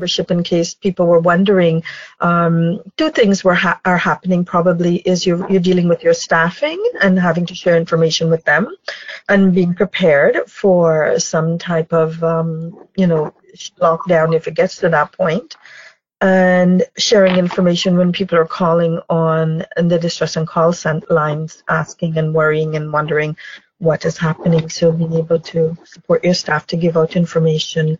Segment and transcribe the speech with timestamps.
[0.00, 1.82] Membership in case people were wondering.
[2.20, 6.80] Um, two things were ha- are happening probably is you're, you're dealing with your staffing
[7.02, 8.64] and having to share information with them
[9.28, 12.50] and being prepared for some type of, um,
[12.96, 13.34] you know,
[13.80, 15.56] lockdown if it gets to that point
[16.22, 20.72] and sharing information when people are calling on the distress and call
[21.10, 23.36] lines asking and worrying and wondering
[23.78, 27.98] what is happening so being able to support your staff to give out information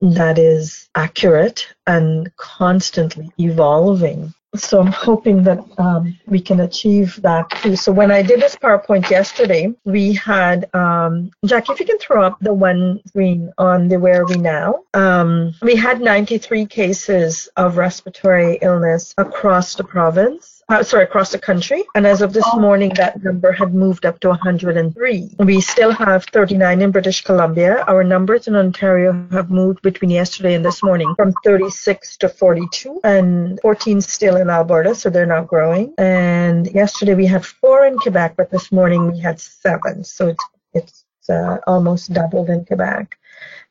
[0.00, 4.34] that is accurate and constantly evolving.
[4.56, 7.76] So I'm hoping that um, we can achieve that too.
[7.76, 12.24] So when I did this PowerPoint yesterday, we had um, Jackie, if you can throw
[12.24, 14.82] up the one screen on the Where Are We Now?
[14.92, 21.38] Um, we had 93 cases of respiratory illness across the province uh, sorry, across the
[21.38, 21.84] country.
[21.94, 25.36] And as of this morning, that number had moved up to 103.
[25.38, 27.82] We still have 39 in British Columbia.
[27.88, 33.00] Our numbers in Ontario have moved between yesterday and this morning from 36 to 42
[33.04, 35.92] and 14 still in Alberta, so they're not growing.
[35.98, 40.04] And yesterday we had four in Quebec, but this morning we had seven.
[40.04, 43.16] So it's, it's uh, almost doubled in Quebec.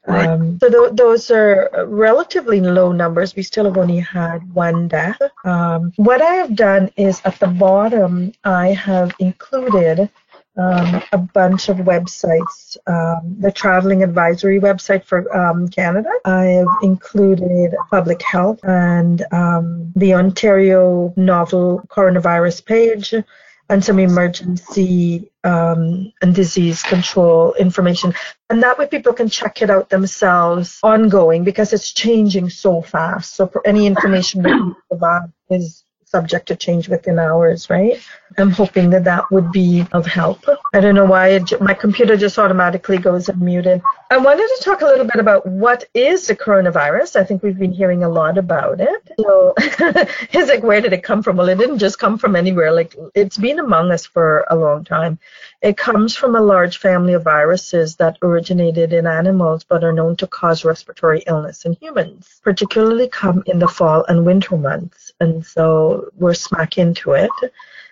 [0.08, 0.28] Right.
[0.28, 3.36] Um, so th- those are relatively low numbers.
[3.36, 5.20] We still have only had one death.
[5.46, 10.10] Um, what I have done is at the bottom, I have included
[10.58, 12.78] um, a bunch of websites.
[12.88, 16.10] Um, the traveling advisory website for um, Canada.
[16.26, 23.14] I have included public health and um, the Ontario novel coronavirus page
[23.70, 28.14] and some emergency um, and disease control information.
[28.50, 33.36] And that way people can check it out themselves ongoing because it's changing so fast.
[33.36, 38.00] So any information that you provide is subject to change within hours, right?
[38.38, 40.44] I'm hoping that that would be of help.
[40.74, 43.82] I don't know why it, my computer just automatically goes unmuted.
[44.10, 47.16] I wanted to talk a little bit about what is the coronavirus.
[47.16, 49.12] I think we've been hearing a lot about it.
[49.20, 51.38] So it's like, where did it come from?
[51.38, 52.72] Well, it didn't just come from anywhere.
[52.72, 55.20] Like it's been among us for a long time.
[55.62, 60.16] It comes from a large family of viruses that originated in animals but are known
[60.18, 65.09] to cause respiratory illness in humans, particularly come in the fall and winter months.
[65.20, 67.32] And so we're smack into it.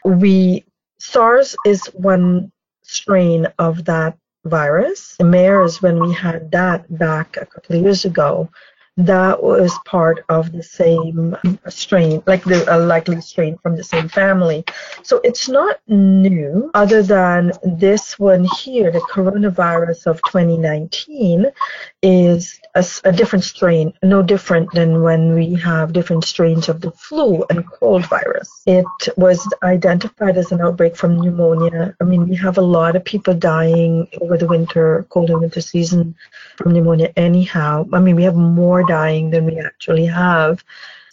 [0.06, 0.66] We
[1.00, 2.52] SARS is one
[2.84, 5.16] strain of that virus.
[5.22, 8.50] MERS, when we had that back a couple of years ago,
[8.98, 11.38] that was part of the same
[11.70, 14.66] strain, like the a likely strain from the same family.
[15.04, 21.46] So it's not new, other than this one here, the coronavirus of 2019,
[22.02, 26.92] is a, a different strain, no different than when we have different strains of the
[26.92, 28.64] flu and cold virus.
[28.66, 31.96] It was identified as an outbreak from pneumonia.
[32.02, 35.62] I mean, we have a lot of people dying over the winter, cold and winter
[35.62, 36.16] season
[36.58, 37.88] from pneumonia anyhow.
[37.94, 40.64] I mean, we have more dying than we actually have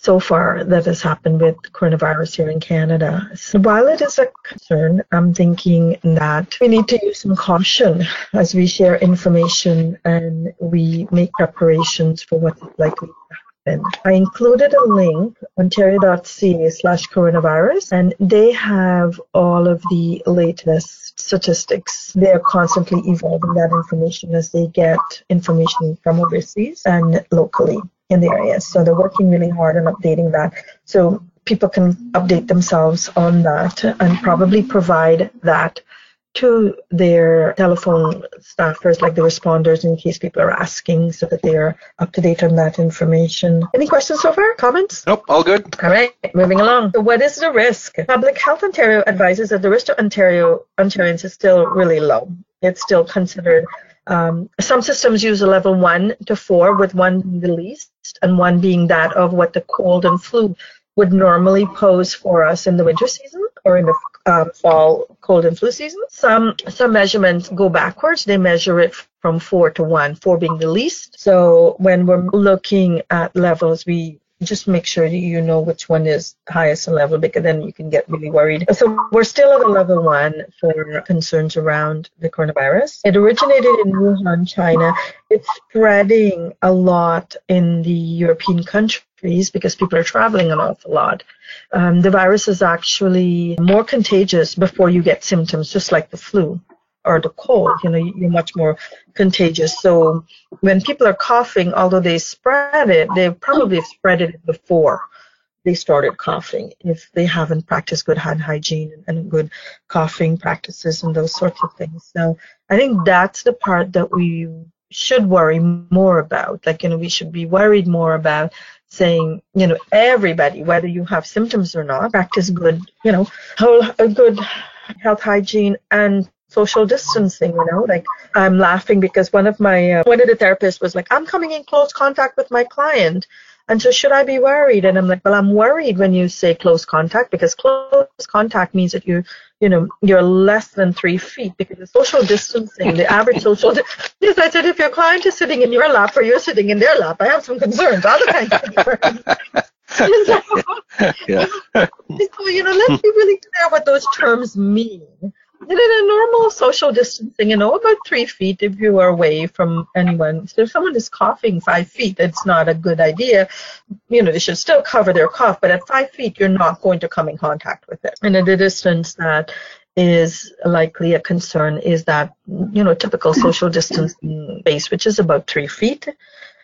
[0.04, 3.30] so far that has happened with coronavirus here in Canada.
[3.34, 8.04] So while it is a concern, I'm thinking that we need to use some caution
[8.34, 13.43] as we share information and we make preparations for what is likely to happen.
[13.66, 22.12] I included a link, ontario.ca slash coronavirus, and they have all of the latest statistics.
[22.12, 24.98] They're constantly evolving that information as they get
[25.30, 27.78] information from overseas and locally
[28.10, 28.60] in the area.
[28.60, 30.52] So they're working really hard on updating that.
[30.84, 35.80] So people can update themselves on that and probably provide that
[36.34, 41.56] to their telephone staffers, like the responders, in case people are asking, so that they
[41.56, 43.66] are up to date on that information.
[43.74, 44.54] Any questions so far?
[44.54, 45.06] Comments?
[45.06, 45.76] Nope, all good.
[45.82, 46.92] All right, moving along.
[46.94, 47.96] So, what is the risk?
[48.06, 52.30] Public Health Ontario advises that the risk to Ontario Ontarians is still really low.
[52.62, 53.66] It's still considered
[54.06, 57.90] um, some systems use a level one to four, with one being the least
[58.22, 60.54] and one being that of what the cold and flu
[60.96, 63.94] would normally pose for us in the winter season or in the
[64.26, 66.00] um, fall cold and flu season.
[66.08, 68.24] Some some measurements go backwards.
[68.24, 71.20] They measure it from four to one, four being the least.
[71.20, 76.06] So when we're looking at levels, we just make sure that you know which one
[76.06, 78.66] is highest in level because then you can get really worried.
[78.72, 83.00] So we're still at a level one for concerns around the coronavirus.
[83.04, 84.92] It originated in Wuhan, China.
[85.30, 91.22] It's spreading a lot in the European countries because people are traveling an awful lot.
[91.72, 96.60] Um, the virus is actually more contagious before you get symptoms, just like the flu
[97.04, 98.76] or the cold, you know, you're much more
[99.14, 99.80] contagious.
[99.80, 100.24] So
[100.60, 105.00] when people are coughing, although they spread it, they probably have spread it before
[105.64, 109.50] they started coughing if they haven't practiced good hand hygiene and good
[109.88, 112.10] coughing practices and those sorts of things.
[112.14, 112.36] So
[112.68, 114.48] I think that's the part that we
[114.90, 116.64] should worry more about.
[116.66, 118.52] Like, you know, we should be worried more about
[118.88, 123.26] saying, you know, everybody, whether you have symptoms or not, practice good, you know,
[123.58, 124.38] whole, good
[125.02, 130.02] health hygiene and social distancing, you know, like I'm laughing because one of my, uh,
[130.04, 133.26] one of the therapists was like, I'm coming in close contact with my client.
[133.66, 134.84] And so should I be worried?
[134.84, 138.92] And I'm like, well, I'm worried when you say close contact because close contact means
[138.92, 139.24] that you,
[139.60, 143.82] you know, you're less than three feet because the social distancing, the average social, di-
[144.20, 146.78] yes, I said if your client is sitting in your lap or you're sitting in
[146.78, 149.22] their lap, I have some concerns, other kinds of concerns.
[149.86, 150.12] so,
[151.28, 151.46] yeah.
[151.74, 155.32] so, you know, let's be really clear what those terms mean
[155.70, 159.86] in a normal social distancing, you know, about three feet if you are away from
[159.94, 160.46] anyone.
[160.46, 163.48] So if someone is coughing five feet, it's not a good idea.
[164.08, 167.00] You know, they should still cover their cough, but at five feet, you're not going
[167.00, 168.18] to come in contact with it.
[168.22, 169.52] And at a distance that
[169.96, 175.46] is likely a concern is that, you know, typical social distancing base, which is about
[175.46, 176.08] three feet.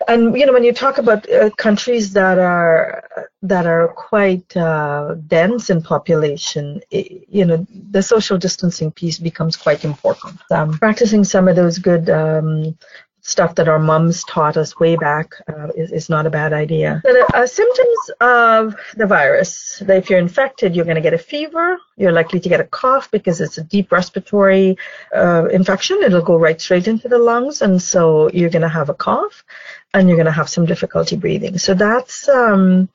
[0.09, 5.15] And you know, when you talk about uh, countries that are that are quite uh,
[5.27, 10.41] dense in population, it, you know, the social distancing piece becomes quite important.
[10.51, 12.77] Um, practicing some of those good um,
[13.23, 17.01] stuff that our mums taught us way back uh, is, is not a bad idea.
[17.05, 21.19] The uh, symptoms of the virus, that if you're infected, you're going to get a
[21.19, 24.77] fever, you're likely to get a cough because it's a deep respiratory
[25.15, 26.01] uh, infection.
[26.03, 29.45] It'll go right straight into the lungs, and so you're going to have a cough
[29.95, 31.59] and you're going to have some difficulty breathing.
[31.59, 32.89] So that's um,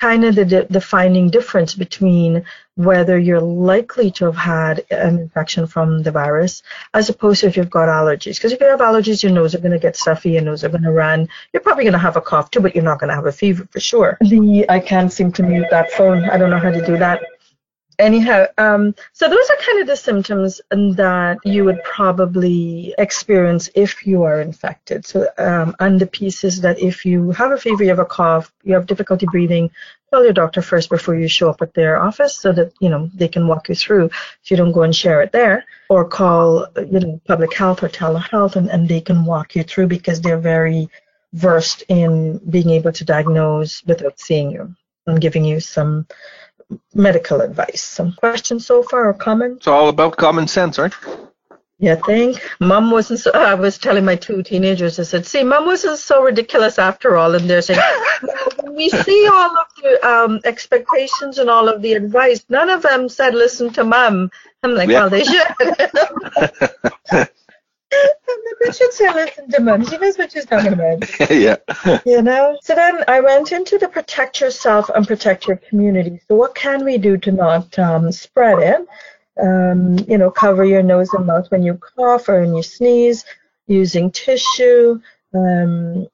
[0.00, 2.44] kind of the de- defining difference between
[2.74, 6.62] whether you're likely to have had an infection from the virus
[6.94, 8.36] as opposed to if you've got allergies.
[8.36, 10.70] Because if you have allergies, your nose are going to get stuffy, your nose are
[10.70, 11.28] going to run.
[11.52, 13.32] You're probably going to have a cough too, but you're not going to have a
[13.32, 14.18] fever for sure.
[14.20, 16.24] The I can't seem to mute that phone.
[16.28, 17.22] I don't know how to do that
[18.02, 24.06] anyhow um, so those are kind of the symptoms that you would probably experience if
[24.06, 25.06] you are infected.
[25.06, 28.04] So um, and the piece is that if you have a fever you have a
[28.04, 29.70] cough you have difficulty breathing
[30.12, 33.10] tell your doctor first before you show up at their office so that you know
[33.14, 34.06] they can walk you through.
[34.42, 37.88] If you don't go and share it there or call you know public health or
[37.88, 40.88] telehealth and, and they can walk you through because they're very
[41.32, 44.74] versed in being able to diagnose without seeing you
[45.06, 46.06] and giving you some
[46.94, 47.82] medical advice.
[47.82, 49.58] Some questions so far or comments?
[49.58, 50.92] It's all about common sense, right?
[51.78, 53.32] Yeah, I think mom wasn't so.
[53.32, 57.34] I was telling my two teenagers, I said, "See, mom wasn't so ridiculous after all."
[57.34, 57.80] And they're saying,
[58.70, 63.08] we see all of the um, expectations and all of the advice, none of them
[63.08, 64.30] said, "Listen to mom."
[64.62, 65.00] I'm like, yeah.
[65.00, 67.28] well, they should.
[68.72, 69.84] Should say listen to mom.
[69.84, 71.20] She knows what she's talking about.
[71.30, 71.56] yeah.
[72.06, 72.58] You know?
[72.62, 76.20] So then I went into the protect yourself and protect your community.
[76.28, 78.88] So what can we do to not um, spread it?
[79.42, 83.24] Um, you know, cover your nose and mouth when you cough or when you sneeze,
[83.66, 85.00] using tissue,
[85.34, 86.06] um,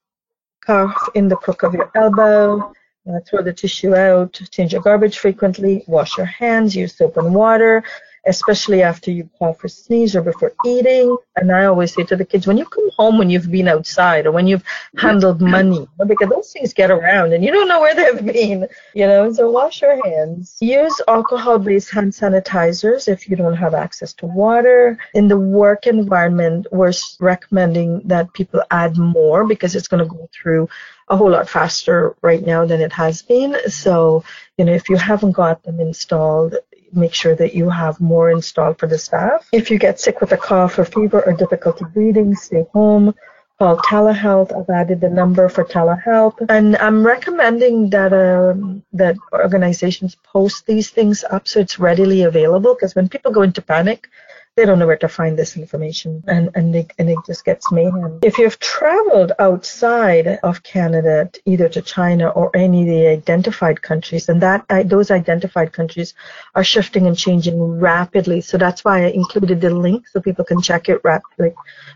[0.65, 2.73] cough in the crook of your elbow,
[3.09, 7.35] uh, throw the tissue out, change your garbage frequently, wash your hands, use soap and
[7.35, 7.83] water,
[8.27, 11.17] especially after you cough or sneeze or before eating.
[11.37, 14.27] And I always say to the kids, when you come home when you've been outside
[14.27, 14.65] or when you've
[14.97, 19.07] handled money, because those things get around and you don't know where they've been, you
[19.07, 20.57] know, so wash your hands.
[20.61, 24.99] Use alcohol-based hand sanitizers if you don't have access to water.
[25.15, 30.29] In the work environment, we're recommending that people add more because it's going to go
[30.33, 30.69] through
[31.11, 33.57] a whole lot faster right now than it has been.
[33.71, 34.25] So,
[34.57, 36.57] you know, if you haven't got them installed,
[36.93, 39.49] make sure that you have more installed for the staff.
[39.53, 43.15] If you get sick with a cough or fever or difficulty breathing, stay home.
[43.59, 44.57] Call telehealth.
[44.57, 50.91] I've added the number for telehealth, and I'm recommending that um, that organizations post these
[50.91, 52.75] things up so it's readily available.
[52.75, 54.09] Because when people go into panic,
[54.59, 57.71] they don't know where to find this information and, and, they, and it just gets
[57.71, 58.19] mayhem.
[58.23, 64.29] If you've traveled outside of Canada, either to China or any of the identified countries,
[64.29, 66.13] and that those identified countries
[66.57, 68.41] are shifting and changing rapidly.
[68.41, 71.55] So that's why I included the link so people can check it rap, like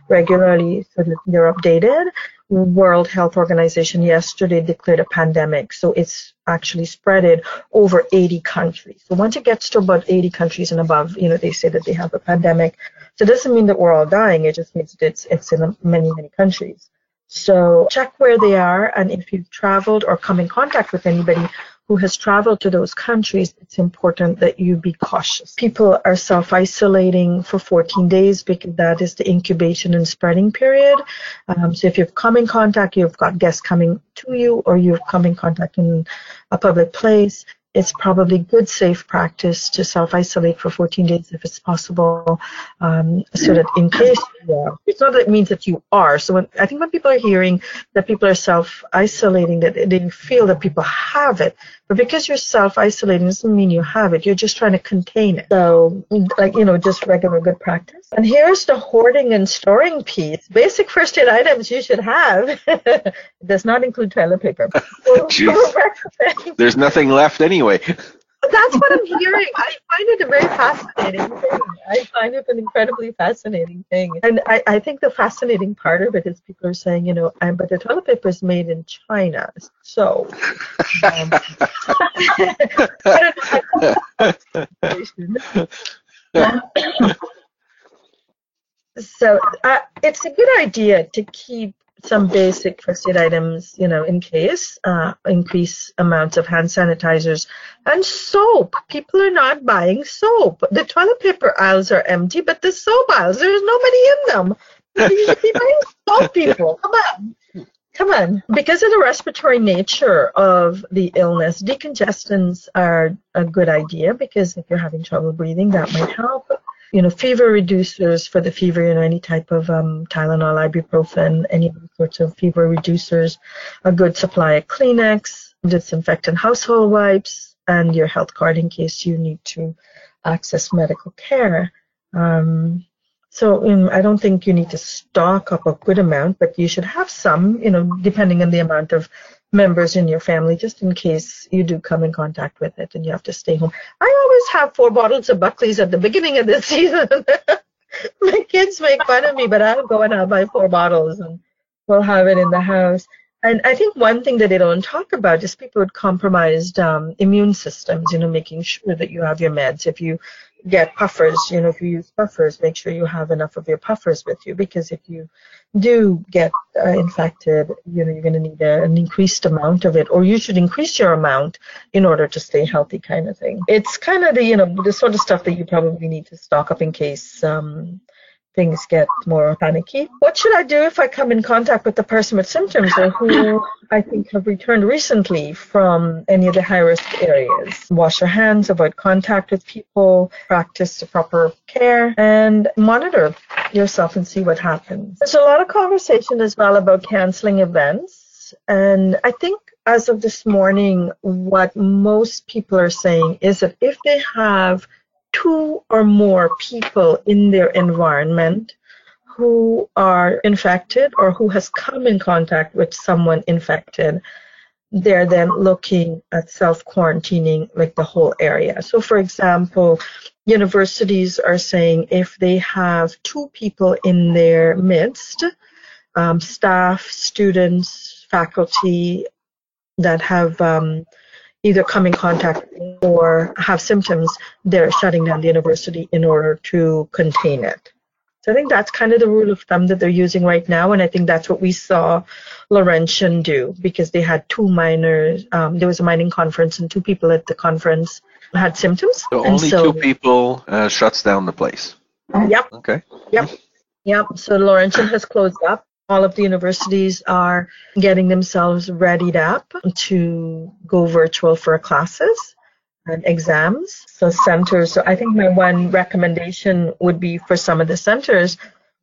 [0.09, 2.12] regularly so that they're updated
[2.52, 5.73] World Health Organization yesterday declared a pandemic.
[5.73, 7.42] So it's actually spreaded
[7.73, 9.02] over 80 countries.
[9.09, 11.85] So once it gets to about 80 countries and above, you know, they say that
[11.87, 12.76] they have a pandemic.
[13.16, 14.44] So it doesn't mean that we're all dying.
[14.44, 16.90] It just means that it's, it's in many, many countries.
[17.26, 18.87] So check where they are.
[18.99, 21.49] And if you've traveled or come in contact with anybody
[21.89, 25.55] who has traveled to those countries, it's important that you be cautious.
[25.55, 30.99] People are self isolating for 14 days because that is the incubation and spreading period.
[31.49, 35.05] Um, so if you've come in contact, you've got guests coming to you, or you've
[35.09, 36.07] come in contact in
[36.51, 41.59] a public place, it's probably good safe practice to self-isolate for 14 days if it's
[41.59, 42.38] possible
[42.81, 46.19] um, so that in case you are it's not that it means that you are
[46.19, 47.62] so when, i think when people are hearing
[47.95, 51.57] that people are self-isolating that they feel that people have it
[51.93, 54.25] but because you're self-isolating doesn't mean you have it.
[54.25, 55.49] You're just trying to contain it.
[55.51, 56.03] So
[56.39, 58.09] like you know just regular good practice.
[58.17, 60.49] And here's the hoarding and storing piece.
[60.49, 62.59] Basic first aid items you should have.
[62.73, 64.71] It does not include toilet paper.
[66.57, 67.81] There's nothing left anyway.
[68.51, 69.47] That's what I'm hearing.
[69.57, 71.61] I find it a very fascinating thing.
[71.89, 74.19] I find it an incredibly fascinating thing.
[74.23, 77.33] And I, I think the fascinating part of it is people are saying, you know,
[77.41, 79.53] um, but the toilet paper is made in China.
[79.83, 80.29] So,
[81.05, 81.31] um,
[88.99, 94.04] so uh, it's a good idea to keep some basic first aid items, you know,
[94.04, 97.47] in case, uh, increase amounts of hand sanitizers
[97.87, 98.75] and soap.
[98.88, 100.62] People are not buying soap.
[100.71, 104.56] The toilet paper aisles are empty, but the soap aisles, there's nobody in them.
[104.97, 106.80] You should be buying soap, people.
[106.82, 107.37] Come on.
[107.94, 108.42] Come on.
[108.54, 114.64] Because of the respiratory nature of the illness, decongestants are a good idea because if
[114.71, 116.50] you're having trouble breathing, that might help
[116.93, 121.47] you know, fever reducers for the fever, you know, any type of um, Tylenol, ibuprofen,
[121.49, 123.39] any sorts of fever reducers,
[123.85, 129.17] a good supply of Kleenex, disinfectant household wipes, and your health card in case you
[129.17, 129.75] need to
[130.25, 131.73] access medical care.
[132.13, 132.85] Um,
[133.31, 136.69] so um, I don't think you need to stock up a good amount, but you
[136.69, 139.09] should have some, you know, depending on the amount of
[139.52, 143.04] members in your family just in case you do come in contact with it and
[143.04, 143.73] you have to stay home.
[144.00, 147.09] I always have four bottles of Buckley's at the beginning of the season.
[148.23, 151.38] My kids make fun of me, but I'll go and I'll buy four bottles and
[151.87, 153.06] we'll have it in the house.
[153.44, 157.14] And I think one thing that they don't talk about is people with compromised um,
[157.18, 159.87] immune systems, you know, making sure that you have your meds.
[159.87, 160.18] If you
[160.69, 163.78] get puffers, you know, if you use puffers, make sure you have enough of your
[163.78, 165.28] puffers with you because if you
[165.78, 166.52] do get
[166.85, 170.25] uh, infected, you know, you're going to need a, an increased amount of it, or
[170.25, 171.59] you should increase your amount
[171.92, 173.61] in order to stay healthy, kind of thing.
[173.69, 176.37] It's kind of the, you know, the sort of stuff that you probably need to
[176.37, 178.00] stock up in case um,
[178.54, 180.09] things get more panicky.
[180.18, 183.11] What should I do if I come in contact with the person with symptoms or
[183.11, 187.87] who I think have returned recently from any of the high risk areas?
[187.90, 193.35] Wash your hands, avoid contact with people, practice the proper care, and monitor
[193.73, 195.18] yourself and see what happens.
[195.18, 198.54] There's a lot of conversation as well about canceling events.
[198.68, 203.97] And I think as of this morning, what most people are saying is that if
[204.04, 204.87] they have
[205.33, 208.75] two or more people in their environment
[209.25, 214.21] who are infected or who has come in contact with someone infected,
[214.91, 218.83] they're then looking at self quarantining like the whole area.
[218.83, 219.99] So, for example,
[220.45, 225.45] universities are saying if they have two people in their midst,
[226.15, 229.27] um, staff, students, faculty
[229.97, 231.05] that have um,
[231.62, 232.64] either come in contact
[233.02, 237.92] or have symptoms, they're shutting down the university in order to contain it.
[238.42, 240.90] So I think that's kind of the rule of thumb that they're using right now,
[240.90, 242.25] and I think that's what we saw
[242.71, 245.47] Laurentian do because they had two miners.
[245.52, 248.21] Um, there was a mining conference, and two people at the conference
[248.52, 249.25] had symptoms.
[249.31, 251.95] So only so, two people uh, shuts down the place.
[252.35, 252.73] Yep.
[252.73, 253.02] Okay.
[253.31, 253.50] Yep.
[254.04, 254.26] Yep.
[254.35, 260.73] So Laurentian has closed up all of the universities are getting themselves readied up to
[260.87, 262.54] go virtual for classes
[263.06, 264.04] and exams.
[264.09, 268.59] So centers, so I think my one recommendation would be for some of the centers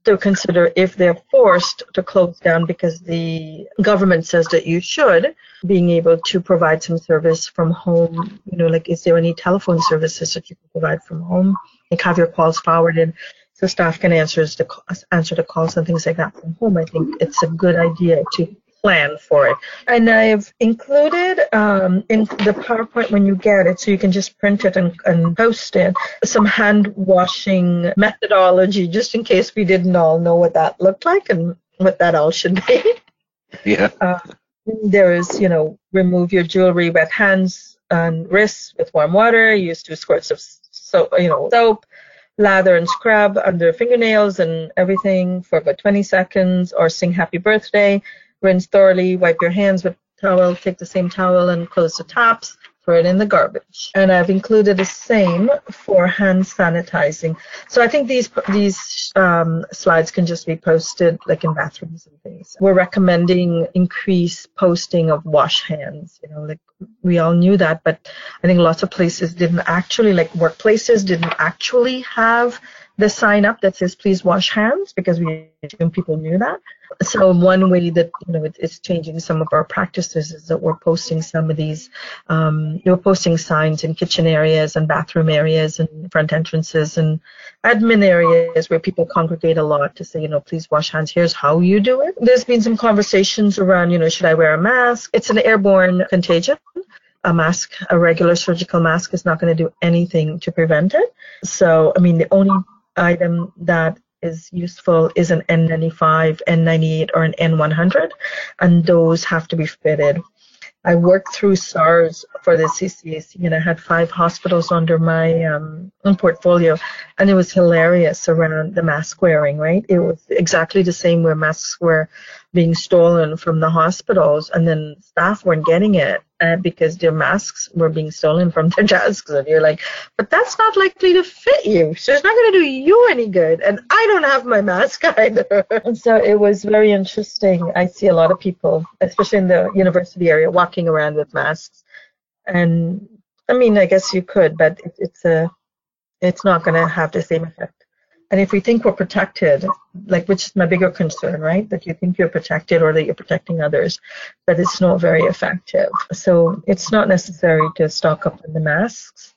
[0.05, 5.35] to consider if they're forced to close down because the government says that you should,
[5.65, 8.39] being able to provide some service from home.
[8.45, 11.57] You know, like is there any telephone services that you can provide from home?
[11.91, 13.13] Like have your calls forwarded
[13.59, 14.65] so staff can answer the
[15.11, 16.77] answer the calls and things like that from home.
[16.77, 19.57] I think it's a good idea to plan for it.
[19.89, 24.37] And I've included um, in the PowerPoint when you get it, so you can just
[24.37, 29.97] print it and, and post it, some hand washing methodology, just in case we didn't
[29.97, 32.81] all know what that looked like and what that all should be.
[33.65, 33.89] Yeah.
[33.99, 34.19] Uh,
[34.83, 39.53] there is, you know, remove your jewelry, wet hands and wrists with warm water.
[39.53, 40.39] Use two squirts of
[40.71, 41.85] so you know soap,
[42.39, 48.01] lather and scrub under fingernails and everything for about 20 seconds, or sing Happy Birthday.
[48.41, 49.17] Rinse thoroughly.
[49.17, 50.55] Wipe your hands with towel.
[50.55, 53.91] Take the same towel and close the tops throw it in the garbage.
[53.96, 57.38] And I've included the same for hand sanitizing.
[57.67, 62.22] So I think these these um, slides can just be posted like in bathrooms and
[62.22, 62.55] things.
[62.60, 66.19] We're recommending increased posting of wash hands.
[66.24, 66.60] You know, like
[67.01, 68.12] we all knew that, but
[68.43, 72.60] I think lots of places didn't actually, like workplaces didn't actually have
[72.99, 76.59] the sign up that says please wash hands because we assume people knew that.
[77.01, 80.75] So one way that you know it's changing some of our practices is that we're
[80.75, 81.89] posting some of these,
[82.27, 87.21] um, we're posting signs in kitchen areas and bathroom areas and front entrances and
[87.63, 91.09] admin areas where people congregate a lot to say, you know, please wash hands.
[91.09, 92.15] Here's how you do it.
[92.19, 95.11] There's been some conversations around, you know, should I wear a mask?
[95.13, 96.57] It's an airborne contagion
[97.25, 101.13] a mask, a regular surgical mask, is not going to do anything to prevent it.
[101.43, 102.63] So, I mean, the only
[102.96, 108.10] item that is useful is an N95, N98, or an N100,
[108.60, 110.22] and those have to be fitted.
[110.86, 115.91] I worked through SARS for the CCAC, and I had five hospitals under my um,
[116.17, 116.77] portfolio,
[117.17, 119.58] and it was hilarious around the mask wearing.
[119.58, 122.10] Right, it was exactly the same where masks were
[122.53, 127.69] being stolen from the hospitals, and then staff weren't getting it uh, because their masks
[127.75, 129.29] were being stolen from their desks.
[129.29, 129.81] And you're like,
[130.17, 131.93] but that's not likely to fit you.
[131.95, 133.61] So it's not going to do you any good.
[133.61, 135.65] And I don't have my mask either.
[135.85, 137.71] and so it was very interesting.
[137.75, 141.83] I see a lot of people, especially in the university area, walking around with masks.
[142.47, 143.07] And
[143.47, 145.51] I mean, I guess you could, but it, it's a,
[146.21, 147.78] it's not going to have the same effect.
[148.31, 149.65] And if we think we're protected,
[150.05, 151.67] like which is my bigger concern, right?
[151.69, 154.00] That you think you're protected or that you're protecting others,
[154.45, 155.89] but it's not very effective.
[156.13, 159.33] So it's not necessary to stock up on the masks.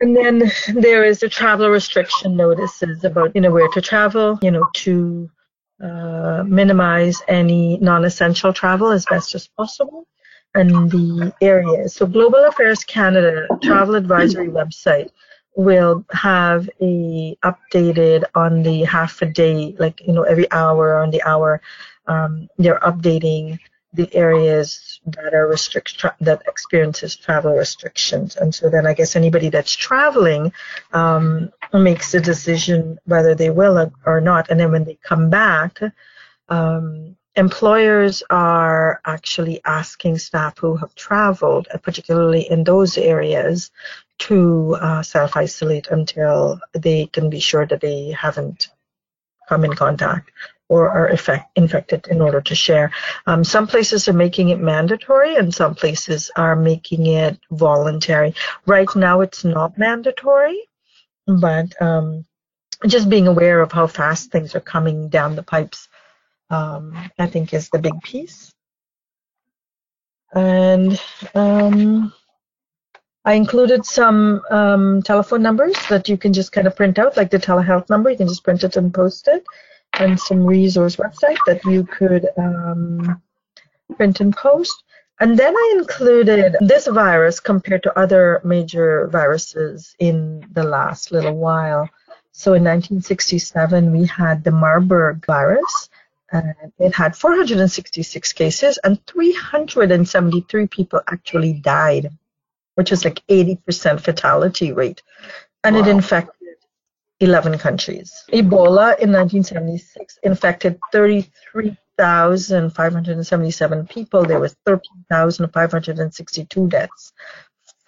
[0.00, 4.50] And then there is the travel restriction notices about, you know, where to travel, you
[4.50, 5.30] know, to
[5.82, 10.06] uh, minimize any non-essential travel as best as possible
[10.54, 11.94] and the areas.
[11.94, 15.10] So Global Affairs Canada travel advisory website
[15.56, 21.10] will have a updated on the half a day, like you know every hour on
[21.10, 21.60] the hour,
[22.06, 23.58] um, they're updating
[23.92, 29.16] the areas that are restrict tra- that experiences travel restrictions, and so then I guess
[29.16, 30.52] anybody that's traveling
[30.92, 35.80] um, makes a decision whether they will or not, and then when they come back.
[36.48, 43.70] Um, employers are actually asking staff who have traveled, particularly in those areas,
[44.20, 48.68] to uh, self isolate until they can be sure that they haven't
[49.48, 50.30] come in contact
[50.68, 52.92] or are effect, infected in order to share.
[53.26, 58.34] Um, some places are making it mandatory and some places are making it voluntary.
[58.66, 60.60] Right now it's not mandatory,
[61.26, 62.24] but um,
[62.86, 65.88] just being aware of how fast things are coming down the pipes,
[66.50, 68.52] um, I think is the big piece.
[70.32, 71.00] And
[71.34, 72.12] um,
[73.24, 77.30] I included some um, telephone numbers that you can just kind of print out, like
[77.30, 78.10] the telehealth number.
[78.10, 79.44] You can just print it and post it,
[79.98, 83.20] and some resource website that you could um,
[83.96, 84.84] print and post.
[85.20, 91.36] And then I included this virus compared to other major viruses in the last little
[91.36, 91.90] while.
[92.32, 95.90] So in 1967, we had the Marburg virus.
[96.32, 102.16] And it had 466 cases, and 373 people actually died
[102.74, 105.02] which is like 80% fatality rate.
[105.64, 105.82] And wow.
[105.82, 106.34] it infected
[107.20, 108.24] 11 countries.
[108.32, 114.24] Ebola in 1976 infected 33,577 people.
[114.24, 117.12] There was 13,562 deaths.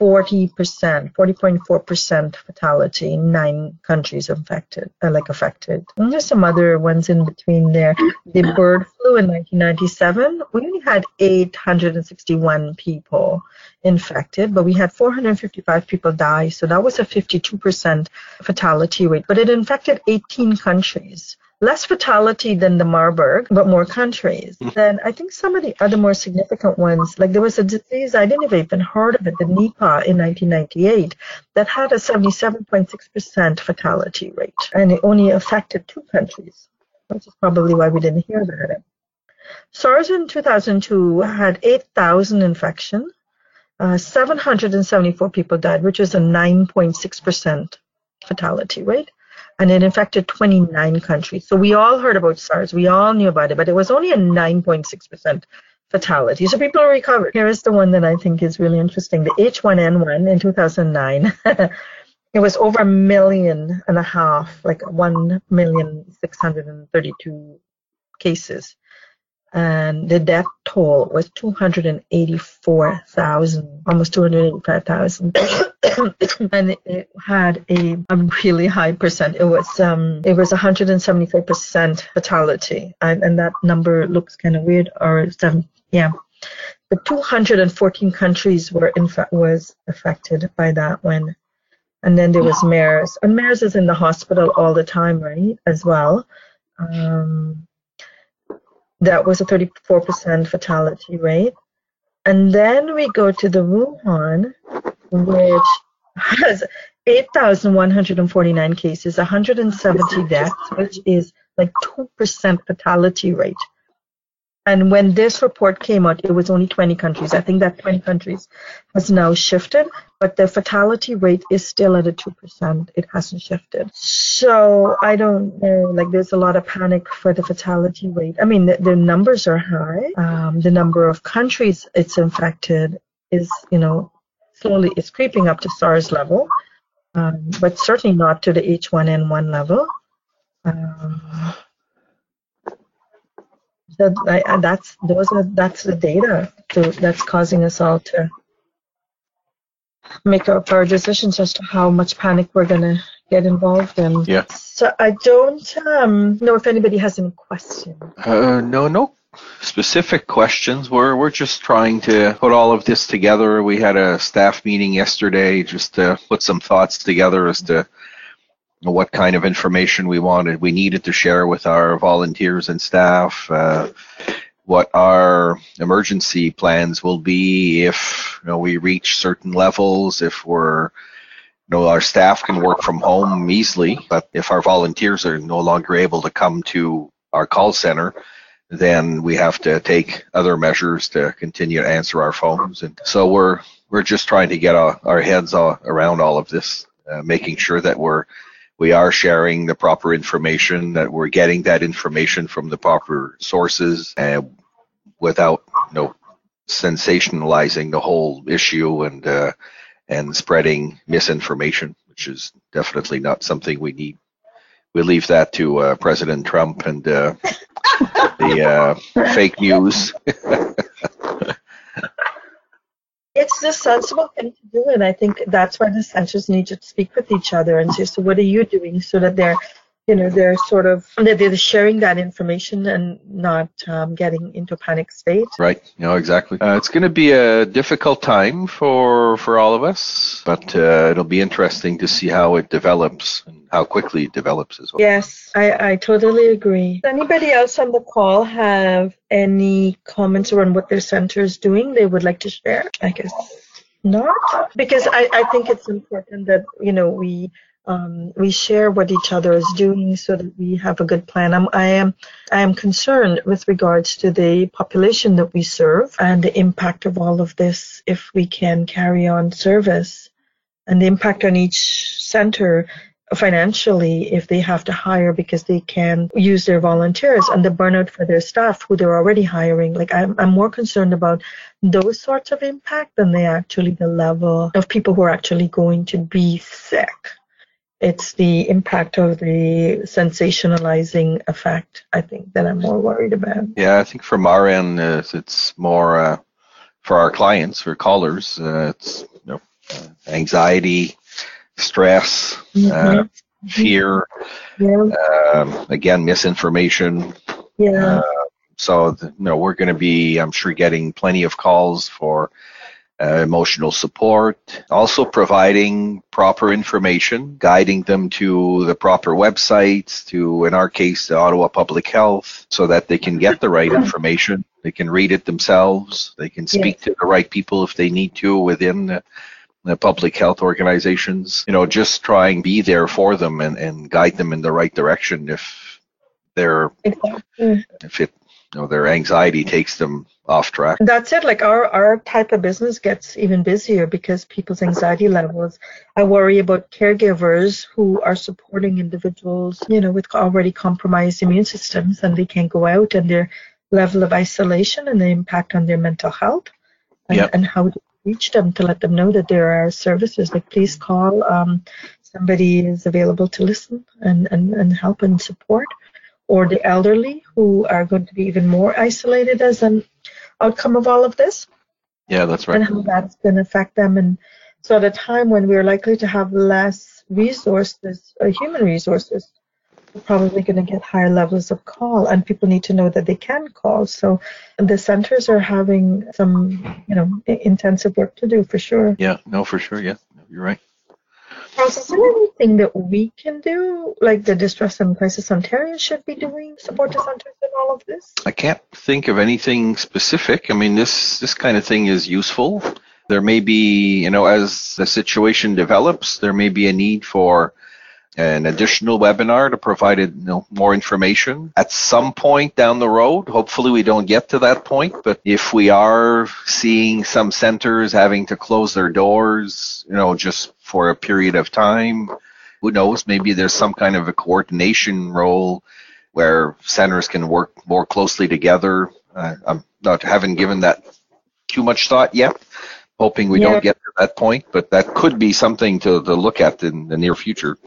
[0.00, 5.84] 40%, 40.4% fatality in nine countries affected, uh, like affected.
[5.96, 7.94] And there's some other ones in between there.
[8.26, 13.42] The bird flu in 1997, we only had 861 people
[13.84, 16.48] infected, but we had 455 people die.
[16.48, 18.08] So that was a 52%
[18.42, 24.58] fatality rate, but it infected 18 countries less fatality than the Marburg, but more countries.
[24.58, 24.74] Mm.
[24.74, 28.16] Then I think some of the other more significant ones, like there was a disease,
[28.16, 31.14] I didn't even heard of it, the Nipah in 1998,
[31.54, 36.68] that had a 77.6% fatality rate, and it only affected two countries,
[37.06, 38.82] which is probably why we didn't hear about it.
[39.70, 43.12] SARS in 2002 had 8,000 infections.
[43.78, 47.78] Uh, 774 people died, which is a 9.6%
[48.26, 49.10] fatality rate.
[49.58, 51.46] And it infected 29 countries.
[51.46, 54.12] So we all heard about SARS, we all knew about it, but it was only
[54.12, 55.44] a 9.6%
[55.90, 56.46] fatality.
[56.46, 57.32] So people recovered.
[57.34, 61.32] Here is the one that I think is really interesting: the H1N1 in 2009.
[62.34, 67.60] it was over a million and a half, like one million six hundred and thirty-two
[68.18, 68.76] cases
[69.52, 75.36] and the death toll was 284,000, almost 285,000.
[76.52, 79.36] and it had a, a, really high percent.
[79.36, 84.88] It was um, it was 174% fatality, and, and that number looks kind of weird.
[85.00, 86.12] Or seven, yeah,
[86.88, 91.36] but 214 countries were in fact was affected by that one.
[92.04, 95.56] And then there was MERS, and MERS is in the hospital all the time, right?
[95.66, 96.26] As well.
[96.78, 97.68] Um,
[99.02, 101.52] that was a 34% fatality rate.
[102.24, 104.54] And then we go to the Wuhan,
[105.10, 105.62] which
[106.16, 106.62] has
[107.06, 113.56] 8,149 cases, 170 deaths, which is like 2% fatality rate.
[114.64, 117.34] And when this report came out, it was only 20 countries.
[117.34, 118.48] I think that 20 countries
[118.94, 119.88] has now shifted,
[120.20, 122.88] but the fatality rate is still at a 2%.
[122.94, 123.90] It hasn't shifted.
[123.92, 128.36] So I don't know, like there's a lot of panic for the fatality rate.
[128.40, 130.12] I mean, the, the numbers are high.
[130.16, 133.00] Um, the number of countries it's infected
[133.32, 134.12] is, you know,
[134.54, 136.48] slowly, it's creeping up to SARS level,
[137.16, 139.88] um, but certainly not to the H1N1 level.
[140.64, 141.20] Um,
[143.96, 148.30] so I, that's those are that's the data to, that's causing us all to
[150.24, 154.24] make up our decisions as to how much panic we're gonna get involved in.
[154.24, 154.44] Yeah.
[154.46, 157.96] So I don't um, know if anybody has any questions.
[158.18, 159.14] Uh, no, no
[159.60, 160.90] specific questions.
[160.90, 163.62] We're we're just trying to put all of this together.
[163.62, 167.86] We had a staff meeting yesterday just to put some thoughts together as to
[168.90, 173.48] what kind of information we wanted, we needed to share with our volunteers and staff,
[173.50, 173.90] uh,
[174.64, 180.84] what our emergency plans will be if you know, we reach certain levels, if we're
[180.84, 185.60] you know, our staff can work from home easily, but if our volunteers are no
[185.60, 188.14] longer able to come to our call center,
[188.68, 192.82] then we have to take other measures to continue to answer our phones.
[192.82, 196.48] And so we're we're just trying to get our, our heads all, around all of
[196.48, 198.24] this, uh, making sure that we're
[198.82, 204.12] we are sharing the proper information, that we're getting that information from the proper sources
[204.16, 204.58] and
[205.20, 206.16] without you know,
[206.68, 209.52] sensationalizing the whole issue and uh,
[210.08, 214.18] and spreading misinformation, which is definitely not something we need.
[214.94, 217.34] We leave that to uh, President Trump and uh,
[218.40, 220.12] the uh, fake news.
[223.34, 226.78] it's the sensible thing to do, and I think that's why the centers need to
[226.80, 229.56] speak with each other and say, so what are you doing, so that they're,
[230.08, 234.76] you know, they're sort of they're sharing that information and not um, getting into a
[234.76, 235.46] panic state.
[235.58, 235.80] Right.
[235.96, 236.60] You know exactly.
[236.60, 241.08] Uh, it's going to be a difficult time for for all of us, but uh,
[241.10, 245.00] it'll be interesting to see how it develops and how quickly it develops as well.
[245.00, 247.00] Yes, I, I totally agree.
[247.02, 251.94] Does anybody else on the call have any comments around what their center is doing
[251.94, 252.90] they would like to share?
[253.00, 253.32] I guess
[254.04, 254.34] not,
[254.74, 257.52] because I, I think it's important that, you know, we
[257.86, 261.52] um, we share what each other is doing so that we have a good plan.
[261.52, 262.14] I'm, I am
[262.52, 267.18] I am concerned with regards to the population that we serve and the impact of
[267.18, 270.28] all of this if we can carry on service
[270.86, 272.86] and the impact on each center
[273.34, 278.10] financially if they have to hire because they can use their volunteers and the burnout
[278.10, 279.94] for their staff who they're already hiring.
[279.94, 281.42] Like I'm, I'm more concerned about
[281.82, 286.04] those sorts of impact than they actually the level of people who are actually going
[286.06, 287.08] to be sick.
[288.02, 293.64] It's the impact of the sensationalizing effect, I think, that I'm more worried about.
[293.76, 296.36] Yeah, I think from our end, uh, it's more uh,
[297.02, 299.60] for our clients, for callers, uh, it's you know,
[300.26, 301.16] anxiety,
[301.76, 303.20] stress, mm-hmm.
[303.20, 303.24] uh,
[303.68, 304.26] fear,
[304.80, 305.04] yeah.
[305.54, 307.32] um, again, misinformation.
[307.78, 308.18] Yeah.
[308.18, 308.22] Uh,
[308.76, 312.50] so, you know, we're going to be, I'm sure, getting plenty of calls for
[313.22, 320.74] uh, emotional support, also providing proper information, guiding them to the proper websites, to, in
[320.74, 324.64] our case, the Ottawa Public Health, so that they can get the right information.
[324.82, 326.34] They can read it themselves.
[326.36, 327.04] They can speak yes.
[327.04, 329.22] to the right people if they need to within the,
[329.84, 334.10] the public health organizations, you know, just try and be there for them and, and
[334.10, 336.00] guide them in the right direction if
[336.54, 337.84] they're, exactly.
[338.02, 338.32] if it,
[338.74, 340.98] you know their anxiety takes them off track.
[341.00, 341.44] That's it.
[341.44, 345.78] Like our our type of business gets even busier because people's anxiety levels.
[346.16, 352.22] I worry about caregivers who are supporting individuals, you know, with already compromised immune systems,
[352.22, 353.50] and they can't go out, and their
[353.90, 356.68] level of isolation and the impact on their mental health,
[357.28, 357.50] and, Yep.
[357.52, 360.54] and how to reach them to let them know that there are services.
[360.54, 361.44] Like please call.
[361.44, 361.84] Um,
[362.22, 365.86] somebody is available to listen and, and, and help and support
[366.48, 370.04] or the elderly who are going to be even more isolated as an
[370.60, 371.66] outcome of all of this
[372.28, 372.76] Yeah, that's right.
[372.76, 374.16] and how that's going to affect them.
[374.16, 374.38] And
[374.82, 379.50] so at a time when we're likely to have less resources, uh, human resources,
[380.14, 383.24] we're probably going to get higher levels of call and people need to know that
[383.24, 384.04] they can call.
[384.06, 384.40] So
[384.76, 389.16] the centers are having some, you know, intensive work to do for sure.
[389.18, 390.00] Yeah, no, for sure.
[390.00, 390.16] Yeah,
[390.50, 390.80] you're right.
[391.78, 396.34] Is there anything that we can do, like the Distress and Crisis Ontario should be
[396.34, 398.34] doing, support the centers in all of this?
[398.44, 400.70] I can't think of anything specific.
[400.70, 402.82] I mean, this this kind of thing is useful.
[403.28, 407.72] There may be, you know, as the situation develops, there may be a need for
[408.36, 413.48] an additional webinar to provide you know, more information at some point down the road.
[413.48, 415.14] Hopefully, we don't get to that point.
[415.22, 420.72] But if we are seeing some centers having to close their doors, you know, just
[420.80, 422.30] for a period of time,
[422.80, 423.26] who knows?
[423.26, 425.84] Maybe there's some kind of a coordination role
[426.32, 429.10] where centers can work more closely together.
[429.34, 431.04] Uh, I'm not haven't given that
[431.68, 432.56] too much thought yet.
[433.18, 433.72] Hoping we Yeah.
[433.72, 437.06] don't get to that point, but that could be something to, to look at in
[437.08, 437.78] the near future,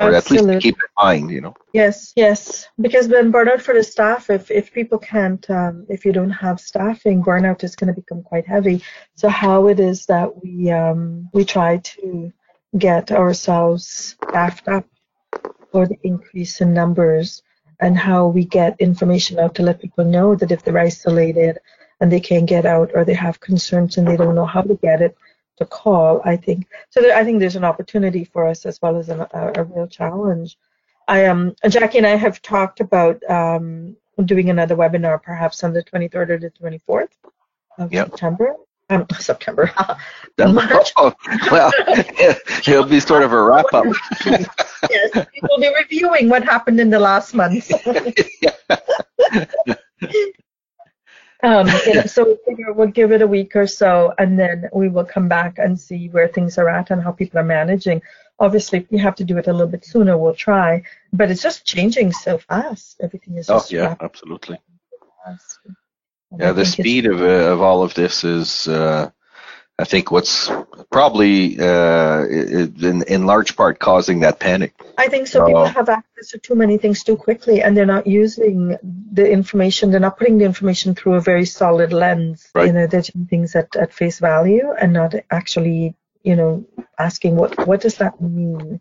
[0.00, 0.60] or at least Absolutely.
[0.60, 1.30] keep in mind.
[1.30, 1.54] You know.
[1.72, 2.68] Yes, yes.
[2.80, 6.60] Because then burnout for the staff, if if people can't, um, if you don't have
[6.60, 8.82] staffing, burnout is going to become quite heavy.
[9.14, 12.32] So how it is that we um, we try to
[12.76, 14.86] get ourselves staffed up
[15.72, 17.42] for the increase in numbers,
[17.80, 21.58] and how we get information out to let people know that if they're isolated
[22.00, 24.74] and they can't get out or they have concerns and they don't know how to
[24.76, 25.16] get it,
[25.58, 26.20] to call.
[26.24, 27.00] I think so.
[27.00, 29.86] There, I think there's an opportunity for us as well as an, a, a real
[29.86, 30.58] challenge.
[31.06, 35.82] I um Jackie and I have talked about um doing another webinar perhaps on the
[35.82, 37.08] 23rd or the 24th
[37.78, 38.10] of Yep.
[38.10, 38.54] September.
[38.90, 39.70] Um, September.
[40.38, 40.92] March.
[40.96, 41.12] Oh,
[41.50, 43.84] well, it'll be sort of a wrap up.
[44.26, 44.48] yes,
[45.14, 47.70] we will be reviewing what happened in the last month.
[51.42, 51.68] um,
[52.06, 55.78] so we'll give it a week or so, and then we will come back and
[55.78, 58.02] see where things are at and how people are managing.
[58.40, 60.82] Obviously, if we have to do it a little bit sooner, we'll try.
[61.12, 63.00] But it's just changing so fast.
[63.00, 64.58] Everything is Oh yeah, rapid absolutely.
[65.24, 65.58] fast.
[66.30, 69.10] And I Yeah, the speed of uh, of all of this is, uh,
[69.80, 70.50] I think, what's
[70.90, 74.72] probably uh, in in large part causing that panic.
[74.96, 75.46] I think so.
[75.46, 75.66] People Oh.
[75.66, 78.76] have access to too many things too quickly, and they're not using
[79.12, 79.90] the information.
[79.90, 82.48] They're not putting the information through a very solid lens.
[82.54, 82.66] Right.
[82.66, 86.64] You know, they're taking things at, at face value and not actually, you know,
[86.98, 88.80] asking what what does that mean,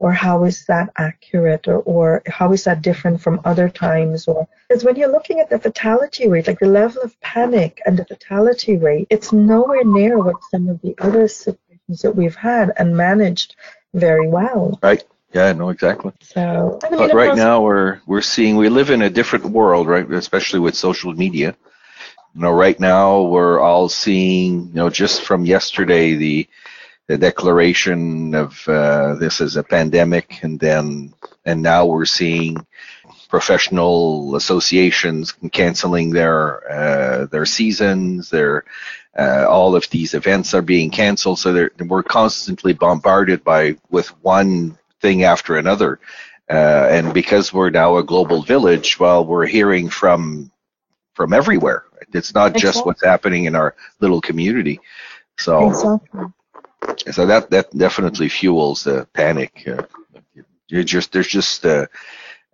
[0.00, 4.46] or how is that accurate, or or how is that different from other times, or
[4.68, 8.04] because when you're looking at the fatality rate, like the level of panic and the
[8.04, 12.96] fatality rate, it's nowhere near what some of the other situations that we've had and
[12.96, 13.56] managed
[13.94, 14.78] very well.
[14.82, 15.04] Right?
[15.34, 16.12] Yeah, no, exactly.
[16.20, 19.86] So, I mean, But right now we're we're seeing we live in a different world,
[19.86, 20.10] right?
[20.10, 21.54] Especially with social media.
[22.34, 26.48] You know, right now we're all seeing, you know, just from yesterday the
[27.08, 31.12] the declaration of uh, this as a pandemic, and then
[31.44, 32.64] and now we're seeing
[33.28, 38.30] professional associations canceling their uh, their seasons.
[38.30, 38.64] Their
[39.18, 44.78] uh, all of these events are being canceled, so we're constantly bombarded by with one
[45.00, 45.98] thing after another.
[46.50, 50.50] Uh, and because we're now a global village, well, we're hearing from
[51.14, 51.84] from everywhere.
[52.12, 54.80] It's not just what's happening in our little community.
[55.36, 56.26] So, Exactly.
[57.10, 59.66] So that that definitely fuels the panic.
[59.66, 59.82] Uh,
[60.68, 61.88] you're just there's just a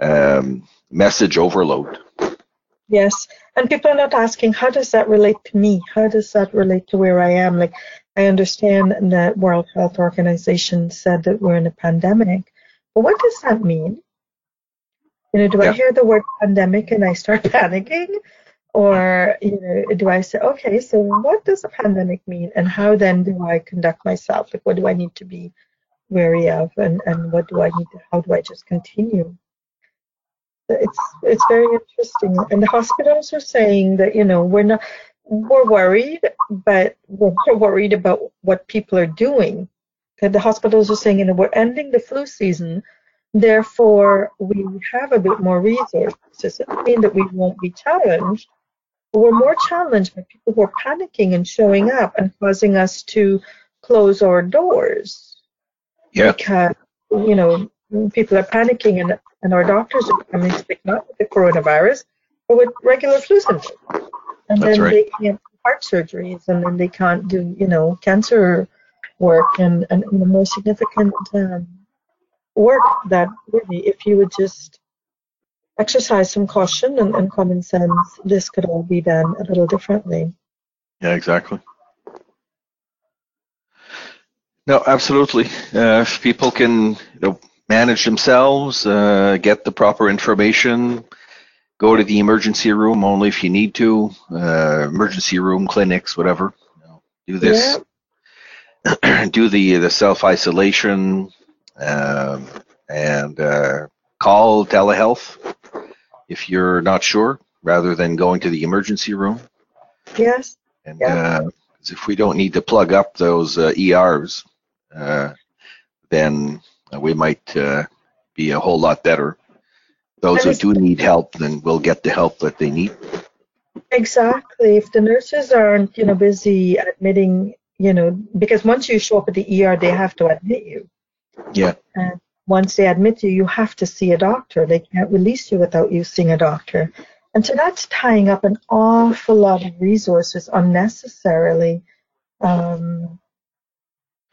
[0.00, 1.98] um, message overload.
[2.88, 3.28] Yes.
[3.56, 5.80] And people are not asking, how does that relate to me?
[5.94, 7.58] How does that relate to where I am?
[7.58, 7.72] Like,
[8.16, 12.52] I understand that World Health Organization said that we're in a pandemic,
[12.94, 14.00] but what does that mean?
[15.32, 18.14] You know, do I hear the word pandemic and I start panicking?
[18.74, 22.50] Or, you know, do I say, okay, so what does a pandemic mean?
[22.56, 24.52] And how then do I conduct myself?
[24.52, 25.52] Like, what do I need to be
[26.08, 26.72] wary of?
[26.76, 29.36] And, and what do I need to, how do I just continue?
[30.70, 34.80] it's it's very interesting and the hospitals are saying that you know we're not
[35.24, 39.68] we're worried but we're worried about what people are doing
[40.22, 42.82] that the hospitals are saying you know we're ending the flu season
[43.34, 46.14] Therefore, we have a bit more resources.
[46.32, 48.48] It doesn't mean that we won't be challenged,
[49.14, 53.04] but we're more challenged by people who are panicking and showing up and causing us
[53.04, 53.40] to
[53.80, 55.36] close our doors.
[56.12, 56.32] Yeah.
[56.32, 56.74] Because,
[57.12, 57.70] you know,
[58.12, 62.02] people are panicking and, and our doctors are becoming sick, not with the coronavirus,
[62.48, 63.78] but with regular flu symptoms.
[64.48, 64.90] And That's then right.
[64.90, 68.66] they can't do heart surgeries and then they can't do, you know, cancer
[69.20, 71.68] work and, and know, more significant um,
[72.56, 74.80] work that really, if you would just
[75.78, 77.92] exercise some caution and, and common sense,
[78.24, 80.32] this could all be done a little differently.
[81.00, 81.60] Yeah, exactly.
[84.66, 85.44] No, absolutely.
[85.74, 91.04] Uh, if people can you know, manage themselves, uh, get the proper information,
[91.78, 96.54] go to the emergency room only if you need to, uh, emergency room clinics, whatever.
[96.80, 97.78] You know, do this.
[99.30, 101.30] do the the self isolation
[101.76, 102.46] um,
[102.88, 103.86] and uh,
[104.18, 105.53] call telehealth
[106.34, 109.36] if you're not sure, rather than going to the emergency room.
[110.26, 110.56] Yes.
[110.86, 111.16] And Yeah.
[111.24, 111.50] uh
[111.96, 114.42] if we don't need to plug up those uh, ERs,
[115.02, 115.28] uh,
[116.08, 116.32] then
[117.06, 117.82] we might uh,
[118.34, 119.36] be a whole lot better.
[120.20, 122.92] Those who do need help, then we'll get the help that they need.
[123.90, 124.70] Exactly.
[124.80, 129.28] If the nurses aren't, you know, busy admitting, you know, because once you show up
[129.28, 130.88] at the ER, they have to admit you.
[131.52, 131.74] Yeah.
[131.94, 134.66] And once they admit you, you have to see a doctor.
[134.66, 136.92] They can't release you without you seeing a doctor.
[137.34, 141.82] And so that's tying up an awful lot of resources unnecessarily,
[142.40, 143.18] um,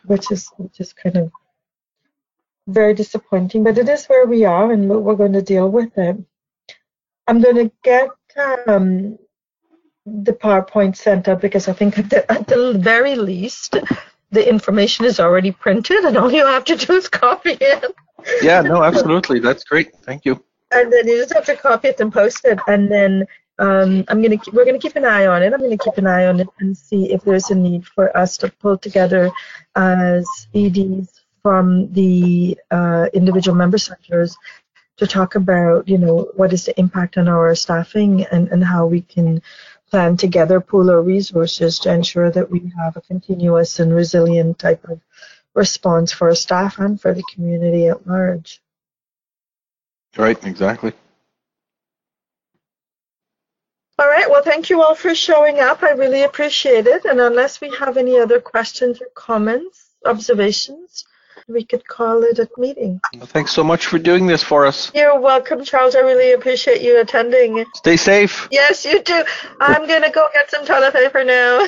[0.06, 1.32] which is which is kind of
[2.67, 3.63] very disappointing.
[3.63, 6.17] But it is where we are, and we're going to deal with it.
[7.28, 8.10] I'm going to get
[8.67, 9.17] um,
[10.06, 13.78] the PowerPoint sent up because I think at the, at the very least,
[14.32, 17.96] the information is already printed, and all you have to do is copy it.
[18.41, 19.39] Yeah, no, absolutely.
[19.39, 19.96] That's great.
[20.04, 20.44] Thank you.
[20.72, 23.26] and then you just have to copy it and post it and then
[23.60, 25.54] um, I'm gonna keep, we're gonna keep an eye on it.
[25.54, 28.38] I'm gonna keep an eye on it and see if there's a need for us
[28.38, 29.30] to pull together
[29.76, 34.36] as EDs from the uh, individual member centers
[34.98, 38.86] to talk about you know what is the impact on our staffing and, and how
[38.88, 39.41] we can
[39.92, 44.84] plan together, pool our resources to ensure that we have a continuous and resilient type
[44.86, 45.00] of
[45.54, 48.62] response for our staff and for the community at large.
[50.18, 50.94] Right, exactly.
[54.00, 54.30] All right.
[54.30, 55.84] Well, thank you all for showing up.
[55.84, 57.06] I really appreciate it.
[57.06, 61.06] And unless we have any other questions or comments, observations,
[61.48, 63.02] we could call it a meeting.
[63.26, 64.91] Thanks so much for doing this for us.
[64.94, 65.96] You're welcome, Charles.
[65.96, 67.65] I really appreciate you attending.
[67.76, 68.48] Stay safe.
[68.52, 69.24] Yes, you do.
[69.60, 71.67] I'm going to go get some toilet paper now.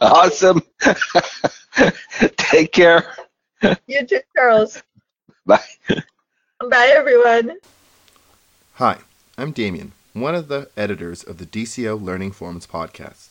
[0.00, 0.62] awesome.
[2.36, 3.04] Take care.
[3.86, 4.82] you too, Charles.
[5.46, 5.60] Bye.
[6.68, 7.56] Bye, everyone.
[8.74, 8.98] Hi,
[9.36, 13.30] I'm Damien, one of the editors of the DCO Learning Forums podcast.